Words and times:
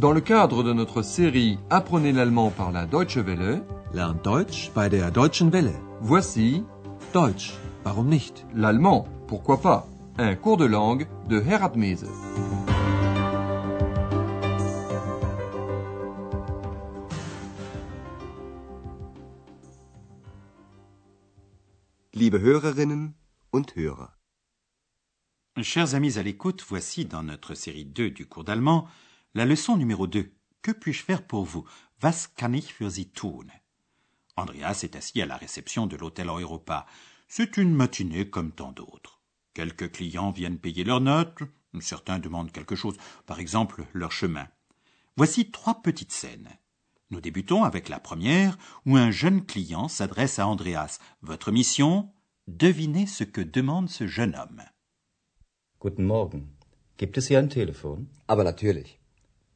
Dans 0.00 0.12
le 0.12 0.22
cadre 0.22 0.62
de 0.62 0.72
notre 0.72 1.02
série 1.02 1.58
Apprenez 1.68 2.12
l'allemand 2.12 2.50
par 2.50 2.72
la 2.72 2.86
Deutsche 2.86 3.18
Welle, 3.18 3.62
Lernt 3.92 4.24
Deutsch 4.24 4.70
bei 4.74 4.88
der 4.88 5.10
Deutschen 5.10 5.52
Welle. 5.52 5.74
voici 6.00 6.64
Deutsch, 7.12 7.52
warum 7.84 8.08
nicht? 8.08 8.46
l'allemand, 8.54 9.06
pourquoi 9.28 9.60
pas, 9.60 9.86
un 10.16 10.34
cours 10.36 10.56
de 10.56 10.64
langue 10.64 11.06
de 11.28 11.38
Herat 11.38 11.76
Mese. 11.76 12.08
Liebe 22.14 22.40
Hörerinnen 22.40 23.12
und 23.52 23.76
Hörer. 23.76 24.16
Chers 25.60 25.94
amis 25.94 26.16
à 26.16 26.22
l'écoute, 26.22 26.64
voici 26.66 27.04
dans 27.04 27.22
notre 27.22 27.52
série 27.54 27.84
2 27.84 28.08
du 28.08 28.24
cours 28.24 28.44
d'allemand 28.44 28.88
la 29.34 29.44
leçon 29.46 29.76
numéro 29.76 30.06
2. 30.06 30.32
Que 30.62 30.72
puis-je 30.72 31.04
faire 31.04 31.26
pour 31.26 31.44
vous? 31.44 31.64
Was 32.02 32.28
kann 32.36 32.54
ich 32.54 32.72
für 32.72 32.90
Sie 32.90 33.10
tun? 33.10 33.46
Andreas 34.36 34.80
est 34.82 34.96
assis 34.96 35.22
à 35.22 35.26
la 35.26 35.36
réception 35.36 35.86
de 35.86 35.96
l'hôtel 35.96 36.28
Europa. 36.28 36.86
C'est 37.28 37.56
une 37.56 37.74
matinée 37.74 38.28
comme 38.28 38.52
tant 38.52 38.72
d'autres. 38.72 39.20
Quelques 39.54 39.92
clients 39.92 40.30
viennent 40.30 40.58
payer 40.58 40.84
leurs 40.84 41.00
notes, 41.00 41.42
certains 41.80 42.18
demandent 42.18 42.52
quelque 42.52 42.74
chose, 42.74 42.96
par 43.26 43.38
exemple 43.38 43.86
leur 43.92 44.12
chemin. 44.12 44.48
Voici 45.16 45.50
trois 45.50 45.82
petites 45.82 46.12
scènes. 46.12 46.48
Nous 47.10 47.20
débutons 47.20 47.64
avec 47.64 47.88
la 47.88 48.00
première 48.00 48.56
où 48.86 48.96
un 48.96 49.10
jeune 49.10 49.44
client 49.44 49.88
s'adresse 49.88 50.38
à 50.38 50.46
Andreas. 50.46 50.98
Votre 51.22 51.50
mission? 51.50 52.12
Devinez 52.46 53.06
ce 53.06 53.24
que 53.24 53.40
demande 53.40 53.88
ce 53.88 54.06
jeune 54.06 54.34
homme. 54.34 54.62
Guten 55.80 56.04
Morgen. 56.04 56.48
Gibt 56.98 57.16
es 57.16 57.30
hier 57.30 57.38
ein 57.38 57.48
Telefon? 57.48 58.06
Aber 58.28 58.44
natürlich. 58.44 58.99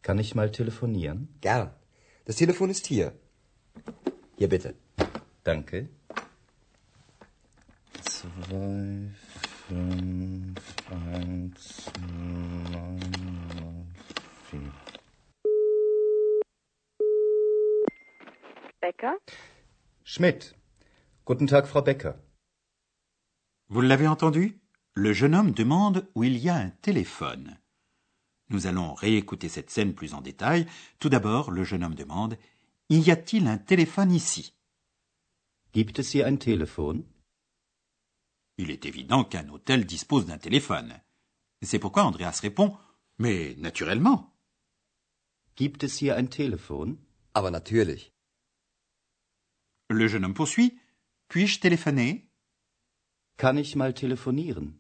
Kann 0.05 0.19
ich 0.19 0.35
mal 0.35 0.51
telefonieren? 0.51 1.29
Gern. 1.41 1.71
Das 2.27 2.37
Telefon 2.37 2.69
ist 2.69 2.87
hier. 2.87 3.19
Hier 4.37 4.51
bitte. 4.51 4.75
Danke. 5.45 5.89
Zwei, 8.03 9.11
fünf, 9.67 10.61
eins, 10.91 11.91
neun, 12.71 13.95
vier. 14.51 14.73
Becker? 18.83 19.17
Schmidt. 20.03 20.55
Guten 21.25 21.47
Tag, 21.47 21.67
Frau 21.67 21.81
Becker. 21.81 22.17
Vous 23.69 23.81
l'avez 23.81 24.07
entendu 24.07 24.61
Le 24.93 25.15
jeune 25.15 25.35
homme 25.35 25.53
demande 25.53 26.07
où 26.15 26.25
il 26.25 26.37
y 26.37 26.51
a 26.51 26.57
un 26.57 26.73
téléphone. 26.83 27.57
Nous 28.55 28.69
allons 28.69 28.95
réécouter 28.95 29.49
cette 29.49 29.71
scène 29.71 29.95
plus 29.95 30.15
en 30.15 30.21
détail. 30.21 30.65
Tout 31.01 31.09
d'abord, 31.09 31.51
le 31.51 31.65
jeune 31.65 31.83
homme 31.83 31.97
demande 31.97 32.39
Y 32.89 33.11
a-t-il 33.11 33.49
un 33.49 33.59
téléphone 33.59 34.13
ici? 34.13 34.55
Gibt 35.73 35.99
es 35.99 36.15
hier 36.15 36.25
ein 36.29 36.39
Telefon? 36.39 37.05
Il 38.57 38.71
est 38.71 38.87
évident 38.87 39.25
qu'un 39.25 39.49
hôtel 39.49 39.85
dispose 39.87 40.27
d'un 40.27 40.39
téléphone. 40.39 41.01
C'est 41.63 41.81
pourquoi 41.81 42.05
Andreas 42.05 42.39
répond 42.41 42.77
Mais 43.19 43.57
naturellement. 43.59 44.33
Gibt 45.57 45.83
es 45.83 46.01
hier 46.01 46.17
ein 46.17 46.29
Telefon? 46.29 46.97
Aber 47.35 47.51
natürlich. 47.51 48.13
Le 49.91 50.07
jeune 50.07 50.25
homme 50.25 50.35
poursuit 50.35 50.79
Puis-je 51.27 51.59
téléphoner? 51.59 52.31
Kann 53.37 53.59
ich 53.59 53.75
mal 53.75 53.95
telefonieren? 53.95 54.79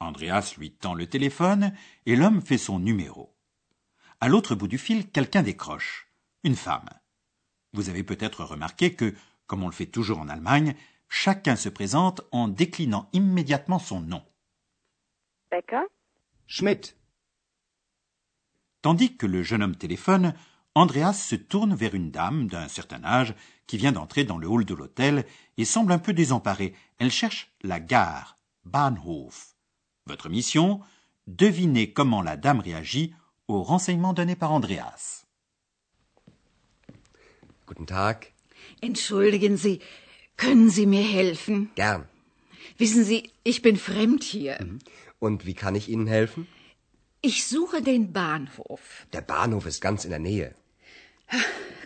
Andreas 0.00 0.54
lui 0.56 0.70
tend 0.70 0.94
le 0.94 1.06
téléphone 1.06 1.72
et 2.06 2.16
l'homme 2.16 2.40
fait 2.40 2.58
son 2.58 2.78
numéro. 2.78 3.34
À 4.20 4.28
l'autre 4.28 4.54
bout 4.54 4.68
du 4.68 4.78
fil, 4.78 5.10
quelqu'un 5.10 5.42
décroche. 5.42 6.08
Une 6.44 6.56
femme. 6.56 6.88
Vous 7.72 7.88
avez 7.88 8.04
peut-être 8.04 8.44
remarqué 8.44 8.94
que, 8.94 9.14
comme 9.46 9.62
on 9.62 9.68
le 9.68 9.72
fait 9.72 9.86
toujours 9.86 10.18
en 10.18 10.28
Allemagne, 10.28 10.74
chacun 11.08 11.56
se 11.56 11.68
présente 11.68 12.22
en 12.32 12.48
déclinant 12.48 13.08
immédiatement 13.12 13.78
son 13.78 14.00
nom. 14.00 14.24
Becker? 15.50 15.82
Schmidt. 16.46 16.94
Tandis 18.82 19.16
que 19.16 19.26
le 19.26 19.42
jeune 19.42 19.62
homme 19.62 19.76
téléphone, 19.76 20.34
Andreas 20.74 21.14
se 21.14 21.34
tourne 21.34 21.74
vers 21.74 21.94
une 21.94 22.10
dame 22.10 22.46
d'un 22.46 22.68
certain 22.68 23.02
âge 23.04 23.34
qui 23.66 23.76
vient 23.76 23.92
d'entrer 23.92 24.24
dans 24.24 24.38
le 24.38 24.48
hall 24.48 24.64
de 24.64 24.74
l'hôtel 24.74 25.26
et 25.56 25.64
semble 25.64 25.92
un 25.92 25.98
peu 25.98 26.12
désemparée. 26.12 26.74
Elle 26.98 27.10
cherche 27.10 27.52
la 27.62 27.80
gare, 27.80 28.36
Bahnhof. 28.64 29.57
Votre 30.08 30.30
mission 30.30 30.80
Devinez 31.26 31.92
comment 31.92 32.22
la 32.22 32.38
dame 32.38 32.60
réagit 32.60 33.14
aux 33.46 33.62
renseignements 33.62 34.14
donnés 34.14 34.36
par 34.36 34.52
Andreas. 34.52 35.26
Guten 37.66 37.84
Tag. 37.84 38.32
Entschuldigen 38.80 39.58
Sie, 39.58 39.80
können 40.38 40.70
Sie 40.70 40.86
mir 40.86 41.02
helfen? 41.02 41.70
Gern. 41.74 42.08
Wissen 42.78 43.04
Sie, 43.04 43.30
ich 43.44 43.60
bin 43.60 43.76
fremd 43.76 44.24
hier. 44.24 44.58
Und 45.18 45.44
wie 45.44 45.54
kann 45.54 45.74
ich 45.74 45.90
Ihnen 45.90 46.06
helfen? 46.06 46.46
Ich 47.20 47.46
suche 47.46 47.82
den 47.82 48.12
Bahnhof. 48.14 49.06
Der 49.12 49.20
Bahnhof 49.20 49.66
ist 49.66 49.82
ganz 49.82 50.04
in 50.04 50.10
der 50.10 50.20
Nähe. 50.20 50.54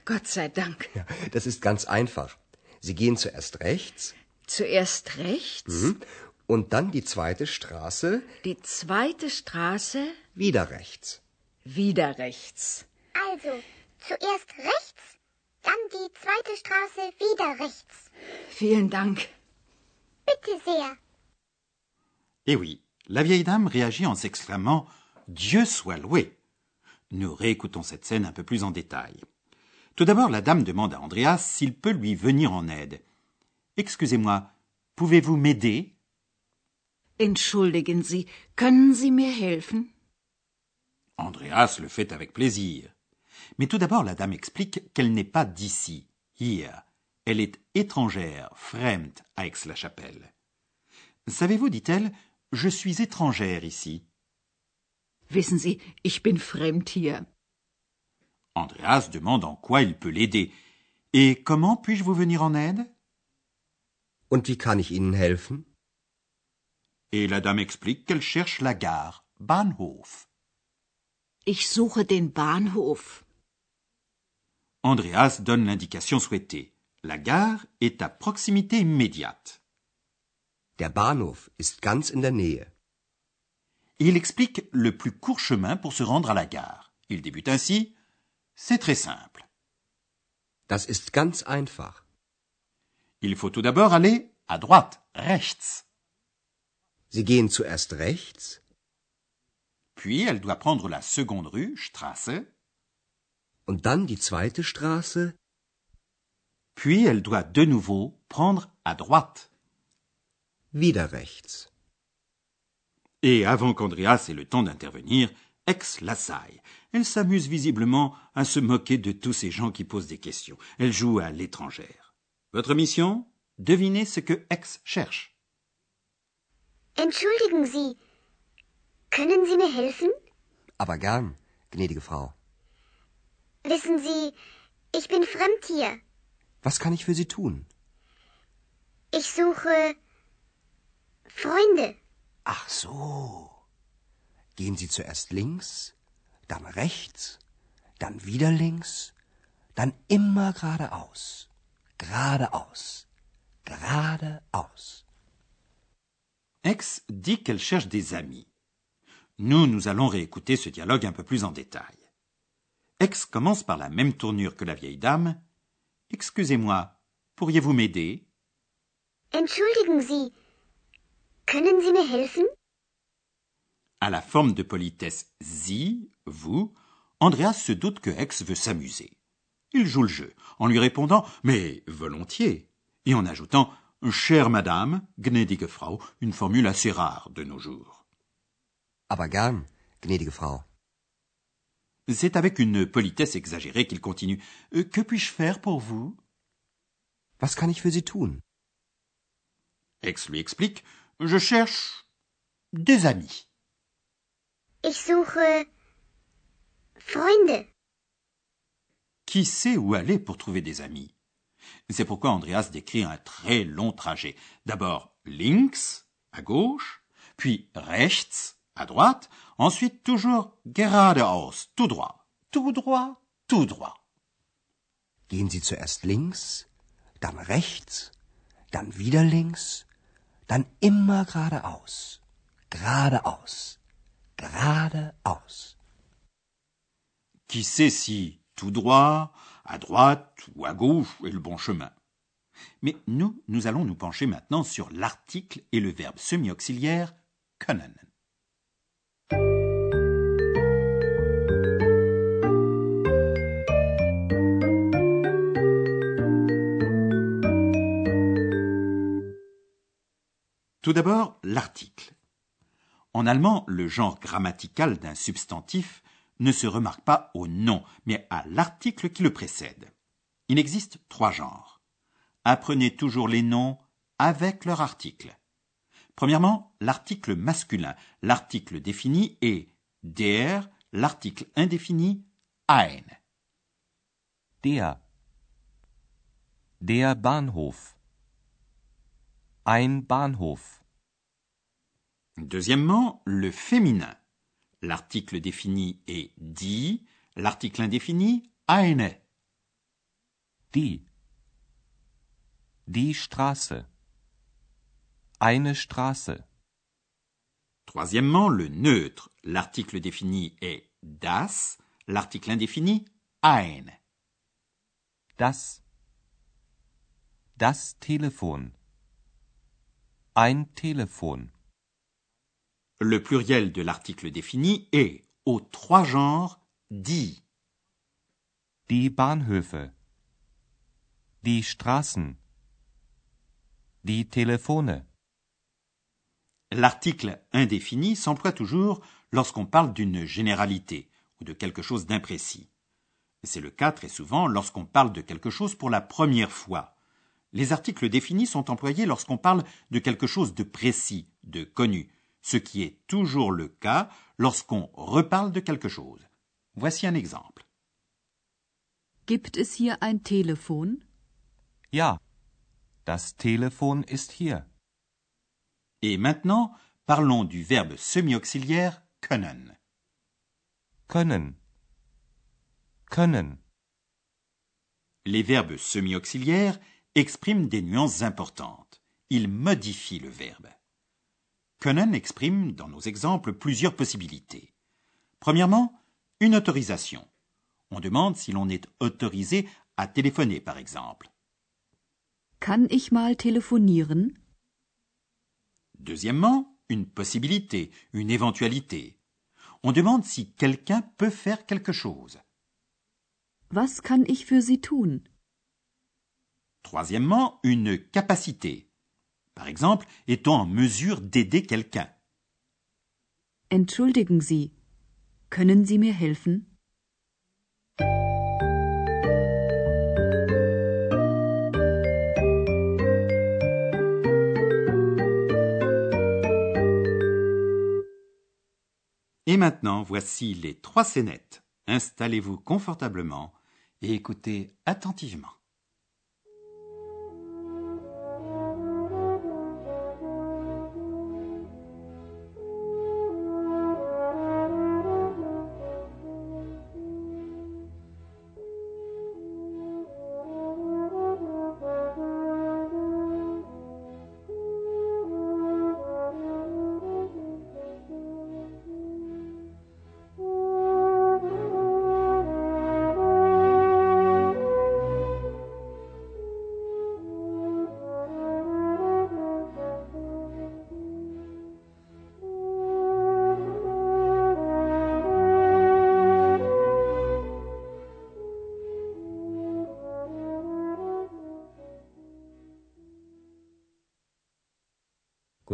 Gott 0.05 0.29
sei 0.29 0.49
Dank. 0.49 0.89
Ja, 0.95 1.05
das 1.33 1.47
ist 1.49 1.61
ganz 1.61 1.87
einfach. 1.87 2.37
Sie 2.81 2.95
gehen 2.95 3.17
zuerst 3.17 3.61
rechts 3.61 4.15
Zuerst 4.47 5.19
rechts, 5.19 5.95
und 6.53 6.75
dann 6.75 6.91
die 6.91 7.03
zweite 7.03 7.47
Straße? 7.47 8.23
Die 8.45 8.59
zweite 8.61 9.31
Straße, 9.31 10.03
wieder 10.35 10.69
rechts. 10.69 11.23
wieder 11.65 12.19
rechts. 12.19 12.85
Also, 13.31 13.53
zuerst 14.07 14.51
rechts, 14.59 15.05
dann 15.63 15.81
die 15.97 16.09
zweite 16.23 16.55
Straße 16.63 17.03
wieder 17.19 17.65
rechts. 17.65 18.11
Vielen 18.51 18.91
Dank. 18.91 19.29
Bitte 20.27 20.61
sehr. 20.65 20.97
Eh 22.45 22.57
oui, 22.57 22.83
la 23.07 23.23
vieille 23.23 23.45
dame 23.45 23.69
réagit 23.69 24.07
en 24.07 24.15
s'exclamant 24.15 24.87
Dieu 25.29 25.65
soit 25.65 25.97
loué. 25.97 26.37
Nous 27.13 27.35
réécoutons 27.35 27.83
cette 27.83 28.05
scène 28.05 28.27
un 28.27 28.33
peu 28.33 28.45
plus 28.45 28.63
en 28.63 28.73
détail. 28.73 29.15
Tout 29.97 30.05
d'abord, 30.05 30.29
la 30.29 30.43
dame 30.43 30.65
demande 30.65 30.93
à 30.93 31.01
Andreas 31.01 31.39
s'il 31.39 31.73
peut 31.75 31.93
lui 31.93 32.15
venir 32.15 32.53
en 32.53 32.69
aide. 32.69 33.01
Excusez-moi, 33.79 34.51
pouvez-vous 34.97 35.37
m'aider? 35.37 35.95
Entschuldigen 37.29 38.03
Sie, 38.03 38.27
können 38.57 38.95
Sie 38.95 39.13
mir 39.13 39.31
helfen? 39.31 39.81
Andreas 41.17 41.79
le 41.79 41.89
fait 41.89 42.11
avec 42.13 42.33
plaisir. 42.33 42.91
Mais 43.59 43.69
tout 43.69 43.79
d'abord, 43.79 44.03
la 44.03 44.17
dame 44.17 44.33
explique 44.33 44.93
qu'elle 44.93 45.13
n'est 45.13 45.33
pas 45.37 45.45
d'ici, 45.45 46.09
hier. 46.41 46.83
Elle 47.25 47.39
est 47.39 47.61
étrangère, 47.75 48.51
fremd, 48.57 49.15
à 49.37 49.47
Aix-la-Chapelle. 49.47 50.33
Savez-vous, 51.29 51.69
dit-elle, 51.69 52.11
je 52.51 52.69
suis 52.69 53.01
étrangère 53.01 53.63
ici. 53.65 54.05
Wissen 55.31 55.59
Sie, 55.59 55.79
ich 56.03 56.25
bin 56.25 56.39
fremd 56.39 56.89
hier. 56.97 57.25
Andreas 58.57 59.11
demande 59.11 59.45
en 59.45 59.55
quoi 59.55 59.83
il 59.83 59.97
peut 59.97 60.11
l'aider. 60.11 60.53
Et 61.13 61.41
comment 61.43 61.77
puis-je 61.77 62.03
vous 62.03 62.15
venir 62.15 62.43
en 62.43 62.55
aide? 62.55 62.85
Und 64.31 64.49
wie 64.49 64.59
kann 64.59 64.81
ich 64.81 64.91
Ihnen 64.91 65.15
helfen? 65.15 65.65
Et 67.13 67.27
la 67.27 67.41
dame 67.43 67.59
explique 67.59 68.07
qu'elle 68.07 68.23
cherche 68.23 68.61
la 68.61 68.75
gare, 68.75 69.27
Bahnhof. 69.39 70.29
Ich 71.45 71.69
suche 71.69 72.05
den 72.07 72.33
Bahnhof. 72.33 73.25
Andreas 74.83 75.43
donne 75.43 75.67
l'indication 75.67 76.19
souhaitée. 76.19 76.75
La 77.03 77.19
gare 77.19 77.67
est 77.81 78.01
à 78.01 78.09
proximité 78.09 78.79
immédiate. 78.79 79.61
Der 80.79 80.89
Bahnhof 80.89 81.51
ist 81.59 81.83
ganz 81.83 82.11
in 82.11 82.21
der 82.21 82.33
Nähe. 82.33 82.67
Et 83.99 84.09
il 84.09 84.17
explique 84.17 84.69
le 84.73 84.97
plus 84.97 85.13
court 85.13 85.39
chemin 85.39 85.77
pour 85.77 85.93
se 85.93 86.03
rendre 86.03 86.31
à 86.31 86.35
la 86.35 86.47
gare. 86.47 86.95
Il 87.11 87.21
débute 87.21 87.49
ainsi. 87.49 87.95
C'est 88.55 88.79
très 88.79 88.95
simple. 88.95 89.47
Das 90.69 90.87
ist 90.87 91.13
ganz 91.13 91.45
einfach. 91.47 92.07
Il 93.21 93.37
faut 93.37 93.51
tout 93.51 93.63
d'abord 93.63 93.93
aller 93.93 94.35
à 94.49 94.59
droite, 94.59 95.03
rechts. 95.15 95.85
Sie 97.13 97.25
gehen 97.25 97.49
zuerst 97.51 97.93
rechts, 97.93 98.63
Puis 99.95 100.23
elle 100.23 100.41
doit 100.41 100.57
prendre 100.59 100.89
la 100.89 101.03
seconde 101.03 101.49
rue, 101.49 101.77
Strasse. 101.77 102.47
und 103.67 103.85
dann 103.87 104.07
die 104.07 104.19
zweite 104.19 104.63
Straße 104.65 105.35
Puis 106.75 107.05
elle 107.05 107.23
doit 107.23 107.43
de 107.45 107.65
nouveau 107.65 108.19
prendre 108.29 108.71
à 108.85 108.95
droite. 108.95 109.51
wieder 110.73 111.13
rechts. 111.13 111.71
Et 113.23 113.45
avant 113.45 113.75
qu'Andreas 113.75 114.29
ait 114.31 114.35
le 114.35 114.47
temps 114.49 114.63
d'intervenir, 114.63 115.31
Ex 115.67 116.01
l'assaille. 116.01 116.61
Elle 116.93 117.05
s'amuse 117.05 117.47
visiblement 117.47 118.17
à 118.35 118.45
se 118.45 118.59
moquer 118.59 118.99
de 118.99 119.13
tous 119.13 119.33
ces 119.33 119.51
gens 119.53 119.71
qui 119.71 119.85
posent 119.85 120.09
des 120.09 120.19
questions. 120.19 120.59
Elle 120.79 120.93
joue 120.93 121.21
à 121.21 121.31
l'étrangère. 121.31 122.15
Votre 122.53 122.75
mission? 122.75 123.27
Devinez 123.59 124.05
ce 124.07 124.19
que 124.21 124.45
Ex 124.51 124.81
cherche. 124.85 125.32
Entschuldigen 126.97 127.67
Sie, 127.67 127.97
können 129.11 129.47
Sie 129.47 129.57
mir 129.57 129.73
helfen? 129.75 130.11
Aber 130.79 130.99
gern. 130.99 131.37
gnädige 131.71 132.01
Frau. 132.01 132.33
Wissen 133.65 133.99
Sie, 133.99 134.33
ich 134.95 135.09
bin 135.09 135.23
fremd 135.25 135.65
hier. 135.67 136.01
Was 136.63 136.79
kann 136.79 136.93
ich 136.93 137.05
für 137.05 137.15
Sie 137.15 137.27
tun? 137.27 137.67
Ich 139.11 139.31
suche 139.31 139.95
Freunde. 141.27 141.97
Ach 142.45 142.69
so. 142.69 143.51
Gehen 144.57 144.77
Sie 144.77 144.89
zuerst 144.89 145.31
links, 145.33 145.95
dann 146.49 146.67
rechts, 146.67 147.39
dann 147.99 148.25
wieder 148.25 148.51
links, 148.51 149.15
dann 149.75 149.95
immer 150.09 150.53
geradeaus. 150.53 151.49
Geradeaus. 151.99 153.07
Geradeaus. 153.65 155.02
Ex 156.65 157.05
dit 157.09 157.43
qu'elle 157.43 157.59
cherche 157.59 157.89
des 157.89 158.15
amis. 158.15 158.47
Nous, 159.39 159.67
nous 159.67 159.89
allons 159.89 160.07
réécouter 160.07 160.55
ce 160.55 160.69
dialogue 160.69 161.05
un 161.05 161.13
peu 161.13 161.25
plus 161.25 161.43
en 161.43 161.51
détail. 161.51 161.97
Ex 163.01 163.25
commence 163.25 163.65
par 163.65 163.77
la 163.77 163.89
même 163.89 164.13
tournure 164.13 164.55
que 164.55 164.65
la 164.65 164.75
vieille 164.75 164.99
dame. 164.99 165.41
Excusez-moi, 166.11 167.01
pourriez-vous 167.35 167.73
m'aider? 167.73 168.29
Entschuldigen 169.33 170.01
Sie, 170.01 170.33
können 171.47 171.81
Sie 171.81 171.93
mir 171.93 172.09
helfen? 172.09 172.45
À 174.01 174.11
la 174.11 174.23
forme 174.23 174.53
de 174.53 174.63
politesse 174.63 175.33
Sie, 175.41 176.13
vous, 176.27 176.73
Andreas 177.19 177.55
se 177.55 177.73
doute 177.73 177.99
que 177.99 178.11
Ex 178.11 178.45
veut 178.45 178.55
s'amuser. 178.55 179.19
Il 179.73 179.87
joue 179.87 180.03
le 180.03 180.09
jeu, 180.09 180.35
en 180.61 180.69
lui 180.69 180.79
répondant 180.79 181.27
Mais 181.43 181.83
volontiers, 181.89 182.69
et 183.07 183.15
en 183.15 183.27
ajoutant 183.27 183.73
Chère 184.11 184.51
madame, 184.51 185.07
gnädige 185.19 185.67
Frau, 185.67 186.03
une 186.21 186.33
formule 186.33 186.67
assez 186.67 186.91
rare 186.91 187.31
de 187.31 187.45
nos 187.45 187.59
jours. 187.59 188.05
Aber 189.09 189.29
gern, 189.29 189.65
gnädige 190.03 190.31
Frau. 190.31 190.61
C'est 192.09 192.35
avec 192.37 192.59
une 192.59 192.85
politesse 192.85 193.37
exagérée 193.37 193.87
qu'il 193.87 194.01
continue. 194.01 194.43
Euh, 194.75 194.83
Que 194.85 195.01
puis-je 195.03 195.31
faire 195.31 195.61
pour 195.61 195.81
vous? 195.81 196.17
Was 197.41 197.55
kann 197.55 197.71
ich 197.71 197.81
für 197.81 197.91
Sie 197.93 198.03
tun? 198.03 198.41
Ex 200.03 200.29
lui 200.29 200.41
explique 200.41 200.83
Je 201.21 201.39
cherche 201.39 202.05
des 202.73 203.07
amis. 203.07 203.49
Ich 204.83 204.97
suche 204.97 205.67
Freunde. 206.99 207.67
Qui 209.27 209.45
sait 209.45 209.77
où 209.77 209.95
aller 209.95 210.19
pour 210.19 210.39
trouver 210.39 210.61
des 210.61 210.81
amis? 210.81 211.15
C'est 211.91 212.05
pourquoi 212.05 212.31
Andreas 212.31 212.71
décrit 212.71 213.05
un 213.05 213.17
très 213.19 213.65
long 213.65 213.93
trajet. 213.93 214.37
D'abord 214.67 215.15
links, 215.25 216.05
à 216.33 216.43
gauche, 216.43 217.03
puis 217.37 217.71
rechts, 217.75 218.57
à 218.77 218.87
droite, 218.87 219.29
ensuite 219.59 220.03
toujours 220.03 220.57
geradeaus, 220.67 221.69
tout 221.77 221.89
droit, 221.89 222.27
tout 222.51 222.73
droit, 222.73 223.21
tout 223.49 223.67
droit. 223.67 223.95
Gehen 225.29 225.49
Sie 225.49 225.63
zuerst 225.63 226.05
links, 226.05 226.69
dann 227.21 227.39
rechts, 227.39 228.11
dann 228.71 228.97
wieder 228.99 229.25
links, 229.25 229.87
dann 230.47 230.67
immer 230.81 231.25
geradeaus. 231.25 232.21
Geradeaus. 232.71 233.79
Geradeaus. 234.39 235.77
Qui 237.49 237.65
sait 237.65 237.91
si 237.91 238.41
tout 238.57 238.71
droit, 238.71 239.33
à 239.65 239.79
droite 239.79 240.35
ou 240.55 240.67
à 240.67 240.75
gauche 240.75 241.17
est 241.25 241.31
le 241.31 241.39
bon 241.39 241.57
chemin 241.57 241.91
Mais 242.83 242.97
nous, 243.07 243.43
nous 243.49 243.67
allons 243.67 243.85
nous 243.85 243.95
pencher 243.95 244.27
maintenant 244.27 244.63
sur 244.63 244.91
l'article 244.93 245.63
et 245.73 245.81
le 245.81 245.91
verbe 245.91 246.19
semi-auxiliaire 246.19 247.15
können. 247.59 247.95
Tout 260.83 260.93
d'abord, 260.93 261.39
l'article. 261.45 262.13
En 263.15 263.25
allemand, 263.25 263.65
le 263.69 263.87
genre 263.87 264.19
grammatical 264.19 264.99
d'un 264.99 265.15
substantif 265.15 266.03
ne 266.43 266.53
se 266.53 266.67
remarque 266.67 267.03
pas 267.03 267.31
au 267.35 267.47
nom, 267.47 267.83
mais 268.05 268.27
à 268.31 268.45
l'article 268.47 269.11
qui 269.11 269.23
le 269.23 269.33
précède. 269.33 269.93
Il 270.49 270.59
existe 270.59 270.99
trois 271.09 271.31
genres. 271.31 271.81
Apprenez 272.45 272.97
toujours 272.97 273.29
les 273.29 273.43
noms 273.43 273.79
avec 274.19 274.65
leur 274.65 274.81
article. 274.81 275.37
Premièrement, 276.17 276.75
l'article 276.81 277.37
masculin. 277.37 277.95
L'article 278.23 278.81
défini 278.81 279.39
est 279.41 279.69
der, 280.03 280.69
l'article 280.93 281.47
indéfini 281.57 282.27
ein. 282.69 283.05
Der. 284.63 285.01
Der 286.81 287.15
Bahnhof. 287.15 287.97
Ein 289.65 290.01
Bahnhof. 290.03 290.83
Deuxièmement, 292.37 293.23
le 293.25 293.51
féminin. 293.51 294.17
L'article 294.83 295.41
défini 295.41 296.03
est 296.09 296.33
die, 296.39 297.07
l'article 297.37 297.83
indéfini 297.83 298.43
eine. 298.67 299.17
Die. 300.75 301.07
Die 302.89 303.15
Straße. 303.15 303.87
Eine 305.39 305.77
Straße. 305.77 306.45
Troisièmement, 307.87 308.49
le 308.49 308.69
neutre. 308.69 309.31
L'article 309.45 310.01
défini 310.01 310.57
est 310.61 310.91
das, 311.03 311.79
l'article 312.09 312.51
indéfini 312.51 313.05
ein. 313.41 313.93
Das. 315.37 315.81
Das 317.57 317.99
Telefon. 318.01 318.73
Ein 320.35 320.75
Telefon. 320.75 321.53
Le 323.05 323.21
pluriel 323.21 323.73
de 323.73 323.83
l'article 323.83 324.31
défini 324.31 324.89
est, 324.93 325.25
aux 325.45 325.59
trois 325.59 326.05
genres, 326.05 326.61
die. 326.93 327.43
Die 328.89 329.11
Bahnhöfe. 329.11 329.91
Die 331.43 331.65
Straßen. 331.65 332.37
Die 334.05 334.29
Telefone. 334.29 335.05
L'article 336.71 337.43
indéfini 337.53 338.15
s'emploie 338.15 338.53
toujours 338.53 339.01
lorsqu'on 339.33 339.67
parle 339.67 339.93
d'une 339.93 340.25
généralité 340.25 341.11
ou 341.41 341.45
de 341.45 341.53
quelque 341.53 341.83
chose 341.83 342.07
d'imprécis. 342.07 342.71
C'est 343.43 343.61
le 343.61 343.71
cas 343.71 343.91
très 343.91 344.09
souvent 344.09 344.47
lorsqu'on 344.47 344.85
parle 344.85 345.13
de 345.13 345.23
quelque 345.23 345.51
chose 345.51 345.75
pour 345.75 345.91
la 345.91 346.03
première 346.03 346.53
fois. 346.53 346.97
Les 347.53 347.73
articles 347.73 348.09
définis 348.09 348.47
sont 348.47 348.71
employés 348.71 349.07
lorsqu'on 349.07 349.39
parle 349.39 349.65
de 349.91 349.99
quelque 349.99 350.29
chose 350.29 350.55
de 350.55 350.63
précis, 350.63 351.27
de 351.43 351.65
connu, 351.65 352.09
ce 352.43 352.57
qui 352.57 352.83
est 352.83 352.99
toujours 353.07 353.53
le 353.53 353.69
cas 353.69 354.11
lorsqu'on 354.37 354.91
reparle 354.93 355.53
de 355.53 355.61
quelque 355.61 355.89
chose. 355.89 356.29
Voici 356.75 357.07
un 357.07 357.15
exemple. 357.15 357.65
Gibt 359.27 359.57
es 359.57 359.75
hier 359.79 359.97
ein 360.03 360.23
Telefon? 360.23 361.05
Ja. 361.93 362.19
Das 363.05 363.37
Telefon 363.37 364.03
ist 364.05 364.33
hier. 364.33 364.67
Et 366.03 366.17
maintenant, 366.19 366.75
parlons 367.07 367.45
du 367.45 367.65
verbe 367.65 367.97
semi-auxiliaire 367.97 369.03
können. 369.21 369.77
Können. 371.09 371.57
Können. 373.11 373.59
Les 375.25 375.43
verbes 375.43 375.77
semi-auxiliaires 375.77 376.81
expriment 377.15 377.69
des 377.69 377.83
nuances 377.83 378.23
importantes. 378.23 379.01
Ils 379.31 379.49
modifient 379.49 380.19
le 380.19 380.31
verbe. 380.31 380.69
Können 381.83 382.15
exprime, 382.15 382.77
dans 382.77 382.87
nos 382.87 383.01
exemples, 383.01 383.55
plusieurs 383.55 383.97
possibilités. 383.97 384.73
Premièrement, 385.41 386.01
une 386.39 386.55
autorisation. 386.55 387.27
On 387.91 387.99
demande 387.99 388.37
si 388.37 388.53
l'on 388.53 388.69
est 388.69 388.87
autorisé 389.01 389.69
à 389.97 390.07
téléphoner, 390.07 390.61
par 390.61 390.79
exemple. 390.79 391.29
Kann 392.61 392.87
ich 392.89 393.11
mal 393.11 393.35
telefonieren? 393.37 394.31
Deuxièmement, 395.99 396.79
une 396.89 397.05
possibilité, 397.05 397.91
une 398.13 398.31
éventualité. 398.31 399.19
On 399.83 399.91
demande 399.91 400.25
si 400.25 400.53
quelqu'un 400.53 401.03
peut 401.19 401.31
faire 401.31 401.67
quelque 401.67 401.93
chose. 401.93 402.39
Was 403.73 404.01
kann 404.01 404.25
ich 404.29 404.47
für 404.47 404.63
Sie 404.63 404.81
tun? 404.81 405.25
Troisièmement, 406.85 407.59
une 407.65 407.99
capacité. 407.99 408.92
Par 409.55 409.69
exemple, 409.69 410.07
est-on 410.29 410.53
en 410.53 410.67
mesure 410.67 411.21
d'aider 411.21 411.63
quelqu'un? 411.63 412.09
Entschuldigen 413.71 414.41
Sie, 414.41 414.73
können 415.51 415.85
Sie 415.85 415.99
mir 415.99 416.15
helfen? 416.15 416.67
Et 429.47 429.57
maintenant, 429.57 430.03
voici 430.03 430.55
les 430.55 430.75
trois 430.75 431.05
scénettes. 431.05 431.63
Installez-vous 431.87 432.59
confortablement 432.59 433.53
et 434.01 434.15
écoutez 434.15 434.77
attentivement. 434.87 435.62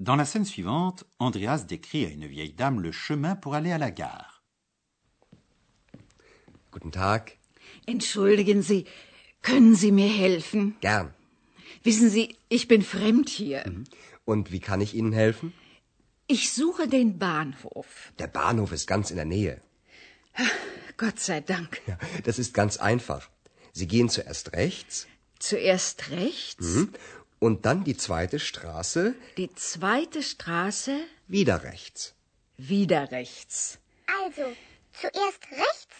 Dans 0.00 0.16
la 0.16 0.24
scène 0.24 0.44
suivante, 0.44 1.04
Andreas 1.20 1.64
décrit 1.68 2.04
à 2.04 2.08
une 2.08 2.26
vieille 2.26 2.52
dame 2.52 2.80
le 2.80 2.90
chemin 2.90 3.36
pour 3.36 3.54
aller 3.54 3.70
à 3.70 3.78
la 3.78 3.90
gare. 3.90 4.42
Guten 6.72 6.90
Tag. 6.90 7.38
Entschuldigen 7.86 8.62
Sie, 8.62 8.86
können 9.42 9.76
Sie 9.76 9.92
mir 9.92 10.08
helfen? 10.08 10.74
Gern. 10.80 11.14
Wissen 11.84 12.10
Sie, 12.10 12.36
ich 12.48 12.66
bin 12.66 12.82
fremd 12.82 13.28
hier. 13.28 13.64
Und 14.24 14.50
wie 14.50 14.60
kann 14.60 14.80
ich 14.80 14.94
Ihnen 14.94 15.12
helfen? 15.12 15.52
Ich 16.26 16.52
suche 16.52 16.88
den 16.88 17.18
Bahnhof. 17.18 18.12
Der 18.18 18.26
Bahnhof 18.26 18.72
ist 18.72 18.86
ganz 18.88 19.10
in 19.10 19.16
der 19.16 19.26
Nähe. 19.26 19.60
Gott 20.96 21.20
sei 21.20 21.40
Dank. 21.40 21.80
Ja, 21.86 21.98
das 22.24 22.38
ist 22.38 22.52
ganz 22.52 22.78
einfach. 22.78 23.30
Sie 23.72 23.86
gehen 23.86 24.08
zuerst 24.08 24.52
rechts 24.54 25.06
Zuerst 25.38 26.10
rechts, 26.10 26.86
und 27.44 27.66
dann 27.66 27.84
die 27.84 27.94
zweite 27.94 28.38
Straße 28.38 29.14
die 29.36 29.54
zweite 29.54 30.22
Straße, 30.22 30.94
wieder 31.28 31.62
rechts. 31.62 32.14
wieder 32.56 33.10
rechts. 33.10 33.78
Also, 34.20 34.46
zuerst 34.94 35.42
rechts, 35.50 35.96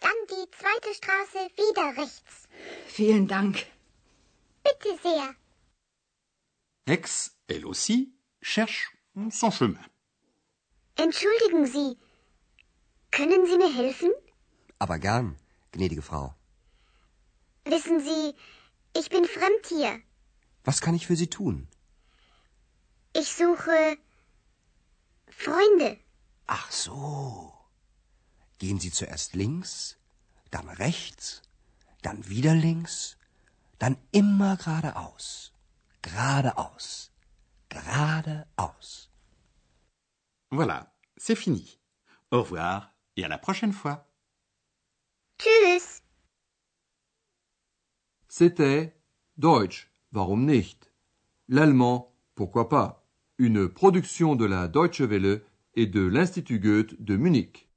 dann 0.00 0.18
die 0.30 0.46
zweite 0.58 0.94
Straße 0.94 1.40
wieder 1.56 2.02
rechts. 2.02 2.48
Vielen 2.86 3.28
Dank. 3.28 3.66
Bitte 4.62 4.98
sehr. 5.02 5.34
Ex, 6.86 7.36
elle 7.48 7.66
aussi, 7.66 8.14
cherche 8.40 8.88
son 9.30 9.52
chemin. 9.52 9.84
Entschuldigen 10.96 11.66
Sie, 11.66 11.98
können 13.10 13.46
Sie 13.46 13.58
mir 13.58 13.74
helfen? 13.74 14.10
Aber 14.78 14.98
gern, 14.98 15.36
gnädige 15.72 16.00
Frau. 16.00 16.34
Wissen 17.66 18.00
Sie, 18.00 18.34
ich 18.98 19.10
bin 19.10 19.26
fremd 19.26 19.66
hier. 19.68 20.00
Was 20.68 20.82
kann 20.82 20.94
ich 20.94 21.06
für 21.06 21.16
Sie 21.16 21.30
tun? 21.30 21.66
Ich 23.14 23.34
suche 23.34 23.96
Freunde. 25.30 25.98
Ach 26.46 26.70
so. 26.70 27.54
Gehen 28.58 28.78
Sie 28.78 28.90
zuerst 28.90 29.34
links, 29.34 29.96
dann 30.50 30.68
rechts, 30.68 31.40
dann 32.02 32.28
wieder 32.28 32.54
links, 32.54 33.16
dann 33.78 33.96
immer 34.12 34.58
geradeaus. 34.58 35.54
Geradeaus. 36.02 37.12
Geradeaus. 37.70 39.08
Voilà, 40.50 40.92
c'est 41.16 41.36
fini. 41.36 41.80
Au 42.30 42.42
revoir 42.42 42.92
et 43.16 43.24
à 43.24 43.28
la 43.28 43.38
prochaine 43.38 43.72
fois. 43.72 44.06
Tschüss. 45.38 46.02
C'était 48.28 48.92
Deutsch, 49.38 49.87
warum 50.12 50.44
nicht? 50.44 50.92
L'allemand, 51.48 52.12
pourquoi 52.34 52.68
pas? 52.68 53.06
Une 53.38 53.68
production 53.68 54.36
de 54.36 54.44
la 54.44 54.68
Deutsche 54.68 55.02
Welle 55.02 55.42
et 55.74 55.86
de 55.86 56.00
l'Institut 56.00 56.58
Goethe 56.60 57.00
de 57.00 57.16
Munich. 57.16 57.67